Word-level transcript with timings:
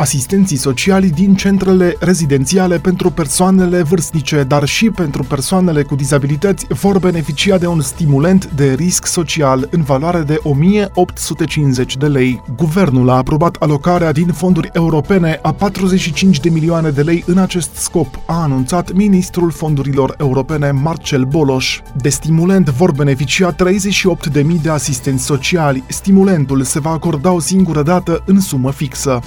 asistenții 0.00 0.56
sociali 0.56 1.10
din 1.10 1.34
centrele 1.34 1.96
rezidențiale 1.98 2.78
pentru 2.78 3.10
persoanele 3.10 3.82
vârstnice, 3.82 4.42
dar 4.42 4.64
și 4.64 4.90
pentru 4.90 5.22
persoanele 5.22 5.82
cu 5.82 5.94
dizabilități 5.94 6.66
vor 6.68 6.98
beneficia 6.98 7.58
de 7.58 7.66
un 7.66 7.80
stimulent 7.80 8.50
de 8.50 8.72
risc 8.72 9.06
social 9.06 9.68
în 9.70 9.82
valoare 9.82 10.20
de 10.20 10.38
1850 10.42 11.96
de 11.96 12.06
lei. 12.06 12.42
Guvernul 12.56 13.10
a 13.10 13.16
aprobat 13.16 13.56
alocarea 13.58 14.12
din 14.12 14.26
fonduri 14.26 14.70
europene 14.72 15.38
a 15.42 15.52
45 15.52 16.40
de 16.40 16.48
milioane 16.48 16.90
de 16.90 17.02
lei 17.02 17.24
în 17.26 17.38
acest 17.38 17.74
scop, 17.74 18.20
a 18.26 18.42
anunțat 18.42 18.92
ministrul 18.92 19.50
fondurilor 19.50 20.14
europene 20.18 20.70
Marcel 20.70 21.24
Boloș. 21.24 21.80
De 22.00 22.08
stimulent 22.08 22.68
vor 22.68 22.92
beneficia 22.92 23.54
38.000 23.54 24.42
de 24.62 24.70
asistenți 24.70 25.24
sociali. 25.24 25.84
Stimulentul 25.88 26.62
se 26.62 26.80
va 26.80 26.90
acorda 26.90 27.32
o 27.32 27.40
singură 27.40 27.82
dată 27.82 28.22
în 28.26 28.40
sumă 28.40 28.70
fixă. 28.70 29.20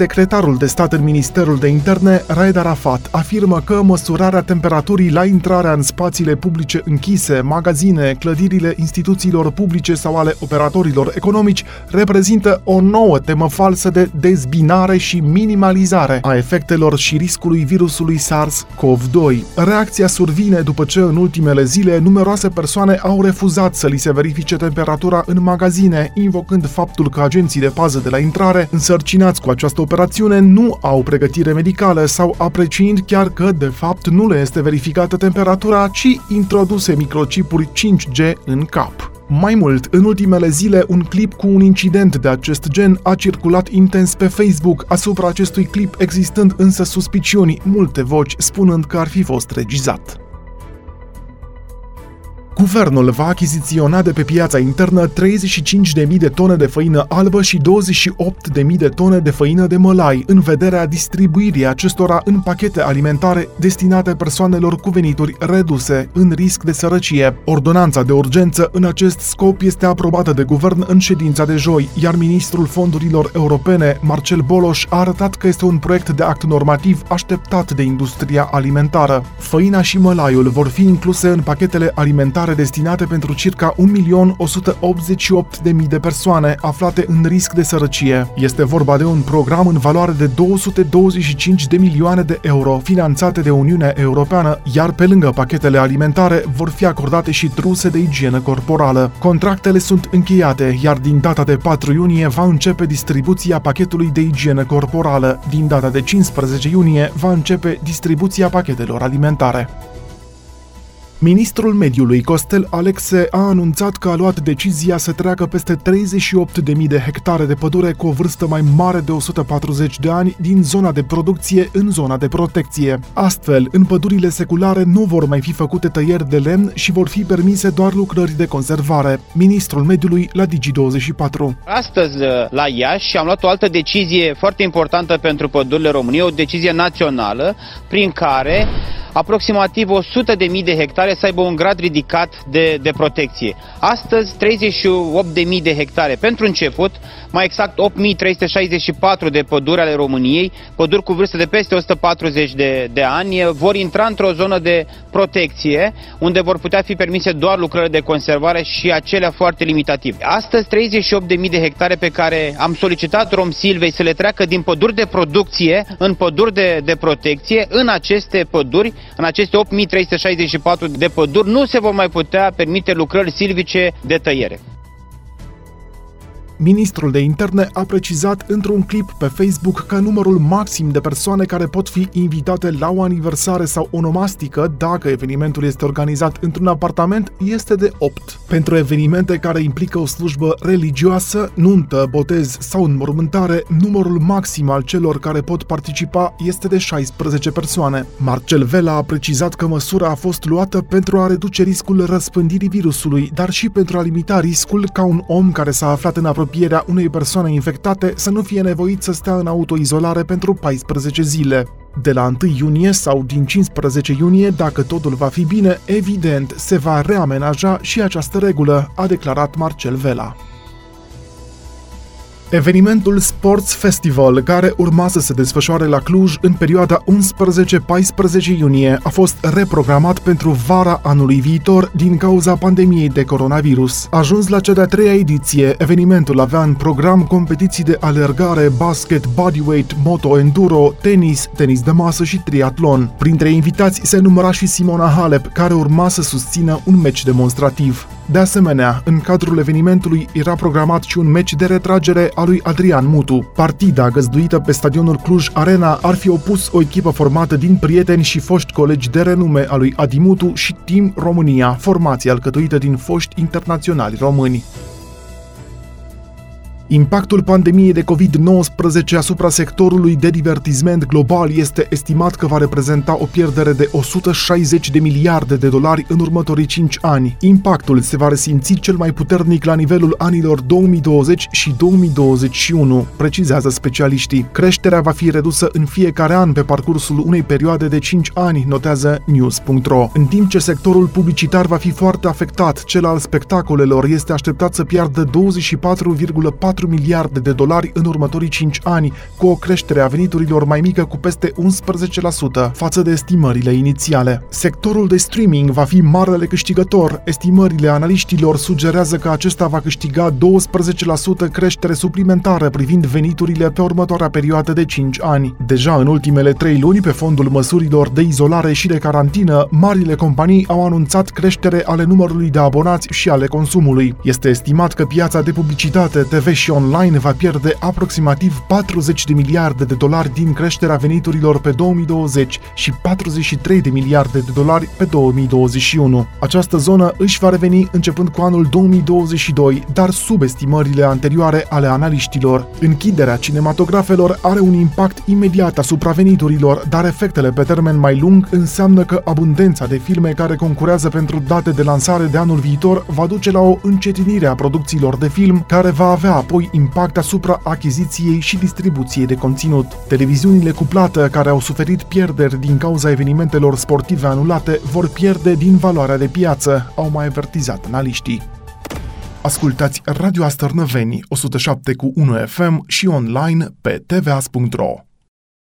Secretarul 0.00 0.56
de 0.56 0.66
stat 0.66 0.92
în 0.92 1.02
Ministerul 1.02 1.56
de 1.58 1.68
Interne, 1.68 2.22
Raed 2.26 2.56
Arafat, 2.56 3.08
afirmă 3.10 3.60
că 3.64 3.82
măsurarea 3.82 4.42
temperaturii 4.42 5.10
la 5.10 5.24
intrarea 5.24 5.72
în 5.72 5.82
spațiile 5.82 6.36
publice 6.36 6.80
închise, 6.84 7.40
magazine, 7.40 8.16
clădirile 8.18 8.74
instituțiilor 8.76 9.50
publice 9.50 9.94
sau 9.94 10.16
ale 10.16 10.34
operatorilor 10.38 11.12
economici 11.14 11.64
reprezintă 11.90 12.60
o 12.64 12.80
nouă 12.80 13.18
temă 13.18 13.48
falsă 13.48 13.90
de 13.90 14.10
dezbinare 14.20 14.96
și 14.96 15.18
minimalizare 15.18 16.18
a 16.22 16.36
efectelor 16.36 16.98
și 16.98 17.16
riscului 17.16 17.64
virusului 17.64 18.18
SARS-CoV-2. 18.18 19.36
Reacția 19.54 20.06
survine 20.06 20.60
după 20.60 20.84
ce 20.84 21.00
în 21.00 21.16
ultimele 21.16 21.64
zile 21.64 21.98
numeroase 21.98 22.48
persoane 22.48 22.94
au 23.02 23.22
refuzat 23.22 23.74
să 23.74 23.86
li 23.86 23.98
se 23.98 24.12
verifice 24.12 24.56
temperatura 24.56 25.22
în 25.26 25.42
magazine, 25.42 26.10
invocând 26.14 26.68
faptul 26.68 27.10
că 27.10 27.20
agenții 27.20 27.60
de 27.60 27.68
pază 27.68 27.98
de 27.98 28.08
la 28.08 28.18
intrare, 28.18 28.68
însărcinați 28.70 29.40
cu 29.40 29.50
această 29.50 29.80
operațiune 29.92 30.38
nu 30.38 30.78
au 30.80 31.02
pregătire 31.02 31.52
medicală 31.52 32.04
sau 32.04 32.34
apreciind 32.38 33.00
chiar 33.06 33.28
că, 33.28 33.52
de 33.58 33.66
fapt, 33.66 34.08
nu 34.08 34.28
le 34.28 34.40
este 34.40 34.62
verificată 34.62 35.16
temperatura, 35.16 35.88
ci 35.88 36.20
introduse 36.28 36.94
microchipuri 36.96 37.68
5G 37.72 38.32
în 38.44 38.64
cap. 38.64 39.10
Mai 39.28 39.54
mult, 39.54 39.88
în 39.90 40.04
ultimele 40.04 40.48
zile, 40.48 40.84
un 40.88 41.00
clip 41.00 41.32
cu 41.34 41.46
un 41.46 41.60
incident 41.60 42.16
de 42.16 42.28
acest 42.28 42.68
gen 42.68 43.00
a 43.02 43.14
circulat 43.14 43.68
intens 43.68 44.14
pe 44.14 44.26
Facebook, 44.26 44.84
asupra 44.88 45.28
acestui 45.28 45.64
clip 45.64 45.94
existând 45.98 46.54
însă 46.56 46.82
suspiciuni, 46.82 47.60
multe 47.62 48.02
voci 48.02 48.34
spunând 48.38 48.84
că 48.84 48.98
ar 48.98 49.08
fi 49.08 49.22
fost 49.22 49.50
regizat. 49.50 50.29
Guvernul 52.60 53.10
va 53.10 53.26
achiziționa 53.26 54.02
de 54.02 54.12
pe 54.12 54.22
piața 54.22 54.58
internă 54.58 55.08
35.000 55.08 56.16
de 56.16 56.28
tone 56.28 56.54
de 56.54 56.66
făină 56.66 57.04
albă 57.08 57.42
și 57.42 57.58
28.000 57.58 58.76
de 58.76 58.88
tone 58.88 59.18
de 59.18 59.30
făină 59.30 59.66
de 59.66 59.76
mălai, 59.76 60.24
în 60.26 60.40
vederea 60.40 60.86
distribuirii 60.86 61.66
acestora 61.66 62.20
în 62.24 62.40
pachete 62.40 62.82
alimentare 62.82 63.48
destinate 63.58 64.14
persoanelor 64.14 64.76
cu 64.76 64.90
venituri 64.90 65.36
reduse, 65.38 66.08
în 66.12 66.32
risc 66.34 66.62
de 66.62 66.72
sărăcie. 66.72 67.36
Ordonanța 67.44 68.02
de 68.02 68.12
urgență 68.12 68.68
în 68.72 68.84
acest 68.84 69.18
scop 69.18 69.62
este 69.62 69.86
aprobată 69.86 70.32
de 70.32 70.42
guvern 70.42 70.84
în 70.86 70.98
ședința 70.98 71.44
de 71.44 71.56
joi, 71.56 71.88
iar 71.94 72.16
ministrul 72.16 72.66
fondurilor 72.66 73.30
europene, 73.34 73.98
Marcel 74.00 74.40
Boloș, 74.40 74.86
a 74.88 74.98
arătat 74.98 75.34
că 75.34 75.46
este 75.46 75.64
un 75.64 75.78
proiect 75.78 76.10
de 76.10 76.22
act 76.22 76.44
normativ 76.44 77.02
așteptat 77.08 77.72
de 77.72 77.82
industria 77.82 78.48
alimentară. 78.52 79.24
Făina 79.38 79.82
și 79.82 79.98
mălaiul 79.98 80.48
vor 80.48 80.68
fi 80.68 80.82
incluse 80.82 81.28
în 81.28 81.40
pachetele 81.40 81.92
alimentare 81.94 82.48
alimentare 82.49 82.49
destinate 82.54 83.04
pentru 83.04 83.34
circa 83.34 83.74
1.188.000 83.74 85.72
de 85.88 85.98
persoane 85.98 86.54
aflate 86.60 87.04
în 87.06 87.24
risc 87.26 87.52
de 87.52 87.62
sărăcie. 87.62 88.26
Este 88.34 88.64
vorba 88.64 88.96
de 88.96 89.04
un 89.04 89.20
program 89.20 89.66
în 89.66 89.78
valoare 89.78 90.12
de 90.12 90.26
225 90.26 91.66
de 91.66 91.76
milioane 91.76 92.22
de 92.22 92.38
euro 92.42 92.80
finanțate 92.82 93.40
de 93.40 93.50
Uniunea 93.50 93.92
Europeană, 93.96 94.58
iar 94.72 94.92
pe 94.92 95.06
lângă 95.06 95.30
pachetele 95.34 95.78
alimentare 95.78 96.44
vor 96.56 96.68
fi 96.68 96.86
acordate 96.86 97.30
și 97.30 97.48
truse 97.48 97.88
de 97.88 97.98
igienă 97.98 98.40
corporală. 98.40 99.10
Contractele 99.18 99.78
sunt 99.78 100.08
încheiate, 100.12 100.78
iar 100.82 100.98
din 100.98 101.20
data 101.20 101.44
de 101.44 101.56
4 101.56 101.92
iunie 101.92 102.28
va 102.28 102.44
începe 102.44 102.86
distribuția 102.86 103.58
pachetului 103.58 104.10
de 104.12 104.20
igienă 104.20 104.64
corporală. 104.64 105.40
Din 105.48 105.66
data 105.66 105.90
de 105.90 106.00
15 106.00 106.68
iunie 106.68 107.12
va 107.14 107.32
începe 107.32 107.78
distribuția 107.82 108.48
pachetelor 108.48 109.02
alimentare. 109.02 109.68
Ministrul 111.22 111.74
Mediului 111.74 112.22
Costel 112.22 112.66
Alexe 112.70 113.26
a 113.30 113.38
anunțat 113.38 113.96
că 113.96 114.08
a 114.08 114.14
luat 114.14 114.40
decizia 114.40 114.96
să 114.96 115.12
treacă 115.12 115.46
peste 115.46 115.76
38.000 115.76 116.86
de 116.88 116.98
hectare 116.98 117.44
de 117.44 117.54
pădure 117.54 117.92
cu 117.92 118.06
o 118.06 118.10
vârstă 118.10 118.46
mai 118.46 118.60
mare 118.76 119.00
de 119.00 119.12
140 119.12 119.98
de 119.98 120.10
ani 120.10 120.36
din 120.38 120.62
zona 120.62 120.92
de 120.92 121.02
producție 121.02 121.68
în 121.72 121.90
zona 121.90 122.16
de 122.16 122.28
protecție. 122.28 122.98
Astfel, 123.12 123.68
în 123.72 123.84
pădurile 123.84 124.28
seculare 124.28 124.82
nu 124.86 125.00
vor 125.00 125.26
mai 125.26 125.40
fi 125.40 125.52
făcute 125.52 125.88
tăieri 125.88 126.28
de 126.28 126.38
lemn 126.38 126.72
și 126.74 126.92
vor 126.92 127.08
fi 127.08 127.22
permise 127.22 127.70
doar 127.70 127.92
lucrări 127.92 128.36
de 128.36 128.46
conservare. 128.46 129.20
Ministrul 129.32 129.82
Mediului 129.82 130.30
la 130.32 130.44
Digi24. 130.46 131.56
Astăzi, 131.64 132.16
la 132.50 132.68
Iași, 132.68 133.16
am 133.16 133.24
luat 133.24 133.42
o 133.42 133.48
altă 133.48 133.68
decizie 133.68 134.34
foarte 134.38 134.62
importantă 134.62 135.18
pentru 135.18 135.48
pădurile 135.48 135.90
României, 135.90 136.22
o 136.22 136.30
decizie 136.30 136.72
națională 136.72 137.56
prin 137.88 138.10
care 138.10 138.66
aproximativ 139.12 139.88
100.000 139.88 140.64
de 140.64 140.76
hectare 140.76 141.09
să 141.14 141.26
aibă 141.26 141.40
un 141.40 141.56
grad 141.56 141.78
ridicat 141.78 142.34
de, 142.50 142.78
de 142.82 142.90
protecție. 142.90 143.56
Astăzi 143.78 144.34
38.000 144.36 145.62
de 145.62 145.74
hectare 145.74 146.14
pentru 146.20 146.44
început, 146.44 146.90
mai 147.30 147.44
exact 147.44 147.78
8.364 149.26 149.30
de 149.30 149.42
păduri 149.42 149.80
ale 149.80 149.94
României, 149.94 150.52
păduri 150.76 151.02
cu 151.02 151.12
vârstă 151.12 151.36
de 151.36 151.46
peste 151.46 151.74
140 151.74 152.52
de, 152.54 152.90
de 152.92 153.02
ani, 153.02 153.42
vor 153.52 153.76
intra 153.76 154.06
într-o 154.06 154.32
zonă 154.32 154.58
de 154.58 154.86
protecție, 155.10 155.92
unde 156.18 156.40
vor 156.40 156.58
putea 156.58 156.82
fi 156.82 156.94
permise 156.94 157.32
doar 157.32 157.58
lucrări 157.58 157.90
de 157.90 158.00
conservare 158.00 158.62
și 158.62 158.90
acelea 158.92 159.30
foarte 159.30 159.64
limitative. 159.64 160.24
Astăzi 160.24 160.66
38.000 160.66 161.50
de 161.50 161.60
hectare 161.60 161.94
pe 161.94 162.08
care 162.08 162.54
am 162.58 162.74
solicitat 162.74 163.32
Rom 163.32 163.50
Silvei 163.50 163.92
să 163.92 164.02
le 164.02 164.12
treacă 164.12 164.44
din 164.44 164.62
păduri 164.62 164.94
de 164.94 165.06
producție 165.10 165.86
în 165.98 166.14
păduri 166.14 166.54
de, 166.54 166.80
de 166.84 166.96
protecție, 166.96 167.66
în 167.68 167.88
aceste 167.88 168.46
păduri 168.50 168.92
în 169.16 169.24
aceste 169.24 169.56
8364 169.56 170.86
de 171.00 171.08
păduri 171.08 171.48
nu 171.48 171.64
se 171.64 171.80
vor 171.80 171.92
mai 171.92 172.08
putea 172.08 172.52
permite 172.56 172.92
lucrări 172.92 173.30
silvice 173.32 173.92
de 174.00 174.18
tăiere. 174.18 174.60
Ministrul 176.62 177.10
de 177.10 177.18
Interne 177.18 177.68
a 177.72 177.84
precizat 177.84 178.44
într-un 178.48 178.82
clip 178.82 179.10
pe 179.18 179.26
Facebook 179.26 179.86
că 179.86 179.98
numărul 179.98 180.38
maxim 180.38 180.90
de 180.90 181.00
persoane 181.00 181.44
care 181.44 181.66
pot 181.66 181.88
fi 181.88 182.08
invitate 182.12 182.70
la 182.70 182.90
o 182.90 183.02
aniversare 183.02 183.64
sau 183.64 183.88
onomastică, 183.90 184.74
dacă 184.76 185.08
evenimentul 185.08 185.64
este 185.64 185.84
organizat 185.84 186.38
într-un 186.40 186.66
apartament, 186.66 187.32
este 187.44 187.74
de 187.74 187.92
8. 187.98 188.40
Pentru 188.48 188.76
evenimente 188.76 189.36
care 189.36 189.62
implică 189.62 189.98
o 189.98 190.06
slujbă 190.06 190.54
religioasă, 190.60 191.52
nuntă, 191.54 192.06
botez 192.10 192.56
sau 192.60 192.84
înmormântare, 192.84 193.64
numărul 193.82 194.18
maxim 194.18 194.70
al 194.70 194.82
celor 194.82 195.18
care 195.20 195.40
pot 195.40 195.62
participa 195.62 196.34
este 196.38 196.68
de 196.68 196.78
16 196.78 197.50
persoane. 197.50 198.06
Marcel 198.16 198.64
Vela 198.64 198.92
a 198.92 199.02
precizat 199.02 199.54
că 199.54 199.66
măsura 199.66 200.08
a 200.08 200.14
fost 200.14 200.44
luată 200.44 200.82
pentru 200.82 201.18
a 201.18 201.26
reduce 201.26 201.62
riscul 201.62 202.04
răspândirii 202.04 202.68
virusului, 202.68 203.30
dar 203.34 203.50
și 203.50 203.68
pentru 203.68 203.98
a 203.98 204.02
limita 204.02 204.40
riscul 204.40 204.88
ca 204.92 205.04
un 205.04 205.22
om 205.26 205.52
care 205.52 205.70
s-a 205.70 205.90
aflat 205.90 206.16
în 206.16 206.24
apropiere 206.24 206.48
apropierea 206.50 206.84
unei 206.88 207.08
persoane 207.08 207.52
infectate 207.52 208.12
să 208.16 208.30
nu 208.30 208.42
fie 208.42 208.60
nevoit 208.60 209.02
să 209.02 209.12
stea 209.12 209.36
în 209.36 209.46
autoizolare 209.46 210.22
pentru 210.22 210.54
14 210.54 211.22
zile. 211.22 211.66
De 212.02 212.12
la 212.12 212.24
1 212.42 212.52
iunie 212.56 212.92
sau 212.92 213.22
din 213.22 213.44
15 213.44 214.16
iunie, 214.18 214.48
dacă 214.48 214.82
totul 214.82 215.14
va 215.14 215.26
fi 215.26 215.44
bine, 215.44 215.80
evident 215.84 216.54
se 216.56 216.78
va 216.78 217.00
reamenaja 217.00 217.78
și 217.80 218.02
această 218.02 218.38
regulă, 218.38 218.92
a 218.94 219.06
declarat 219.06 219.56
Marcel 219.56 219.94
Vela. 219.94 220.36
Evenimentul 222.50 223.18
Sports 223.18 223.74
Festival, 223.74 224.40
care 224.40 224.72
urma 224.76 225.08
să 225.08 225.20
se 225.20 225.32
desfășoare 225.32 225.86
la 225.86 225.98
Cluj 225.98 226.36
în 226.40 226.52
perioada 226.52 227.04
11-14 227.04 228.58
iunie, 228.58 228.98
a 229.02 229.08
fost 229.08 229.36
reprogramat 229.54 230.18
pentru 230.18 230.50
vara 230.50 231.00
anului 231.02 231.40
viitor 231.40 231.92
din 231.96 232.16
cauza 232.16 232.54
pandemiei 232.54 233.08
de 233.08 233.24
coronavirus. 233.24 234.08
Ajuns 234.10 234.48
la 234.48 234.60
cea 234.60 234.72
de-a 234.72 234.86
treia 234.86 235.14
ediție, 235.14 235.74
evenimentul 235.78 236.40
avea 236.40 236.62
în 236.62 236.74
program 236.74 237.22
competiții 237.22 237.84
de 237.84 237.96
alergare, 238.00 238.70
basket, 238.76 239.26
bodyweight, 239.26 239.96
moto-enduro, 240.04 240.92
tenis, 241.00 241.48
tenis 241.56 241.80
de 241.80 241.90
masă 241.90 242.24
și 242.24 242.38
triatlon. 242.38 243.10
Printre 243.18 243.50
invitați 243.50 244.00
se 244.04 244.18
număra 244.18 244.50
și 244.50 244.66
Simona 244.66 245.08
Halep, 245.08 245.52
care 245.52 245.74
urma 245.74 246.08
să 246.08 246.22
susțină 246.22 246.80
un 246.84 247.00
meci 247.00 247.24
demonstrativ. 247.24 248.06
De 248.32 248.38
asemenea, 248.38 249.02
în 249.04 249.20
cadrul 249.20 249.58
evenimentului 249.58 250.28
era 250.32 250.54
programat 250.54 251.02
și 251.02 251.18
un 251.18 251.30
meci 251.30 251.52
de 251.52 251.66
retragere 251.66 252.30
a 252.34 252.44
lui 252.44 252.60
Adrian 252.62 253.06
Mutu. 253.06 253.50
Partida 253.54 254.08
găzduită 254.08 254.58
pe 254.58 254.72
stadionul 254.72 255.16
Cluj 255.16 255.48
Arena 255.52 255.98
ar 256.02 256.14
fi 256.14 256.28
opus 256.28 256.68
o 256.72 256.80
echipă 256.80 257.10
formată 257.10 257.56
din 257.56 257.76
prieteni 257.76 258.22
și 258.22 258.38
foști 258.38 258.72
colegi 258.72 259.10
de 259.10 259.22
renume 259.22 259.66
a 259.68 259.76
lui 259.76 259.92
Adimutu 259.96 260.54
și 260.54 260.74
Team 260.84 261.12
România, 261.16 261.72
formație 261.72 262.30
alcătuită 262.30 262.78
din 262.78 262.96
foști 262.96 263.40
internaționali 263.40 264.16
români. 264.20 264.64
Impactul 266.92 267.42
pandemiei 267.42 267.92
de 267.92 268.02
COVID-19 268.02 269.16
asupra 269.16 269.48
sectorului 269.48 270.16
de 270.16 270.30
divertisment 270.30 271.06
global 271.06 271.50
este 271.56 271.86
estimat 271.90 272.34
că 272.34 272.46
va 272.46 272.58
reprezenta 272.58 273.16
o 273.20 273.24
pierdere 273.24 273.72
de 273.72 273.88
160 273.92 274.90
de 274.90 274.98
miliarde 274.98 275.56
de 275.56 275.68
dolari 275.68 276.04
în 276.08 276.20
următorii 276.20 276.66
5 276.66 276.98
ani. 277.00 277.36
Impactul 277.40 278.00
se 278.00 278.16
va 278.16 278.28
resimți 278.28 278.74
cel 278.74 278.96
mai 278.96 279.12
puternic 279.12 279.64
la 279.64 279.74
nivelul 279.74 280.14
anilor 280.18 280.60
2020 280.60 281.48
și 281.50 281.74
2021, 281.76 283.06
precizează 283.16 283.68
specialiștii. 283.68 284.46
Creșterea 284.52 285.00
va 285.00 285.10
fi 285.10 285.30
redusă 285.30 285.68
în 285.72 285.84
fiecare 285.84 286.34
an 286.34 286.52
pe 286.52 286.62
parcursul 286.62 287.22
unei 287.26 287.42
perioade 287.42 287.88
de 287.88 287.98
5 287.98 288.30
ani, 288.34 288.64
notează 288.68 289.22
news.ro. 289.26 290.10
În 290.14 290.24
timp 290.24 290.48
ce 290.48 290.58
sectorul 290.58 291.06
publicitar 291.06 291.66
va 291.66 291.76
fi 291.76 291.90
foarte 291.90 292.28
afectat, 292.28 292.84
cel 292.84 293.04
al 293.04 293.18
spectacolelor 293.18 294.04
este 294.04 294.32
așteptat 294.32 294.74
să 294.74 294.84
piardă 294.84 295.24
24,4 295.24 296.78
4 296.80 296.98
miliarde 296.98 297.40
de 297.40 297.52
dolari 297.52 297.90
în 297.94 298.04
următorii 298.04 298.48
5 298.48 298.80
ani, 298.82 299.12
cu 299.36 299.46
o 299.46 299.54
creștere 299.54 300.00
a 300.00 300.06
veniturilor 300.06 300.64
mai 300.64 300.80
mică 300.80 301.04
cu 301.04 301.16
peste 301.16 301.52
11% 302.68 302.70
față 302.72 303.02
de 303.02 303.10
estimările 303.10 303.72
inițiale. 303.72 304.44
Sectorul 304.48 305.08
de 305.08 305.16
streaming 305.16 305.70
va 305.70 305.84
fi 305.84 306.00
marele 306.00 306.46
câștigător. 306.46 307.22
Estimările 307.24 307.88
analiștilor 307.88 308.56
sugerează 308.56 309.16
că 309.16 309.28
acesta 309.28 309.66
va 309.66 309.80
câștiga 309.80 310.34
12% 311.46 311.50
creștere 311.52 311.92
suplimentară 311.92 312.70
privind 312.70 313.06
veniturile 313.06 313.70
pe 313.70 313.82
următoarea 313.82 314.30
perioadă 314.30 314.72
de 314.72 314.84
5 314.84 315.18
ani. 315.22 315.54
Deja 315.66 315.94
în 315.94 316.06
ultimele 316.06 316.52
3 316.52 316.78
luni, 316.78 317.00
pe 317.00 317.10
fondul 317.10 317.48
măsurilor 317.48 318.08
de 318.08 318.20
izolare 318.20 318.72
și 318.72 318.86
de 318.86 318.98
carantină, 318.98 319.66
marile 319.70 320.14
companii 320.14 320.64
au 320.68 320.84
anunțat 320.84 321.28
creștere 321.28 321.82
ale 321.84 322.04
numărului 322.04 322.50
de 322.50 322.58
abonați 322.58 323.08
și 323.10 323.28
ale 323.30 323.46
consumului. 323.46 324.14
Este 324.22 324.48
estimat 324.48 324.92
că 324.92 325.04
piața 325.04 325.42
de 325.42 325.52
publicitate, 325.52 326.18
TV 326.18 326.52
și 326.52 326.69
online 326.70 327.18
va 327.18 327.32
pierde 327.32 327.76
aproximativ 327.80 328.62
40 328.66 329.24
de 329.24 329.32
miliarde 329.32 329.84
de 329.84 329.94
dolari 329.94 330.32
din 330.32 330.52
creșterea 330.52 330.96
veniturilor 330.96 331.60
pe 331.60 331.70
2020 331.70 332.60
și 332.74 332.92
43 332.92 333.80
de 333.80 333.90
miliarde 333.90 334.38
de 334.38 334.50
dolari 334.54 334.88
pe 334.96 335.04
2021. 335.04 336.26
Această 336.40 336.76
zonă 336.76 337.12
își 337.18 337.38
va 337.38 337.48
reveni 337.48 337.88
începând 337.92 338.28
cu 338.28 338.42
anul 338.42 338.66
2022, 338.70 339.84
dar 339.92 340.10
sub 340.10 340.42
estimările 340.42 341.04
anterioare 341.04 341.66
ale 341.68 341.86
analiștilor. 341.86 342.66
Închiderea 342.80 343.36
cinematografelor 343.36 344.38
are 344.42 344.60
un 344.60 344.72
impact 344.72 345.22
imediat 345.24 345.78
asupra 345.78 346.10
veniturilor, 346.10 346.84
dar 346.88 347.04
efectele 347.04 347.50
pe 347.50 347.62
termen 347.62 347.98
mai 347.98 348.18
lung 348.18 348.48
înseamnă 348.50 349.04
că 349.04 349.22
abundența 349.24 349.86
de 349.86 349.96
filme 349.96 350.30
care 350.30 350.56
concurează 350.56 351.08
pentru 351.08 351.42
date 351.46 351.70
de 351.70 351.82
lansare 351.82 352.24
de 352.24 352.38
anul 352.38 352.58
viitor 352.58 353.04
va 353.06 353.26
duce 353.26 353.50
la 353.50 353.60
o 353.60 353.78
încetinire 353.82 354.46
a 354.46 354.54
producțiilor 354.54 355.16
de 355.16 355.28
film, 355.28 355.64
care 355.66 355.90
va 355.90 356.10
avea 356.10 356.34
apoi 356.34 356.49
apoi 356.50 356.68
impact 356.72 357.16
asupra 357.16 357.60
achiziției 357.64 358.40
și 358.40 358.56
distribuției 358.56 359.26
de 359.26 359.34
conținut. 359.34 359.86
Televiziunile 360.08 360.70
cu 360.70 360.84
plată 360.84 361.28
care 361.28 361.48
au 361.48 361.60
suferit 361.60 362.02
pierderi 362.02 362.60
din 362.60 362.78
cauza 362.78 363.10
evenimentelor 363.10 363.76
sportive 363.76 364.26
anulate 364.26 364.80
vor 364.92 365.08
pierde 365.08 365.54
din 365.54 365.76
valoarea 365.76 366.16
de 366.16 366.26
piață, 366.26 366.92
au 366.96 367.10
mai 367.10 367.26
avertizat 367.26 367.84
analiștii. 367.84 368.42
Ascultați 369.42 370.00
Radio 370.04 370.44
Astărnăveni 370.44 371.20
107 371.28 371.94
cu 371.94 372.12
1 372.14 372.34
FM 372.46 372.84
și 372.86 373.06
online 373.06 373.66
pe 373.80 374.02
tvas.ro. 374.06 375.09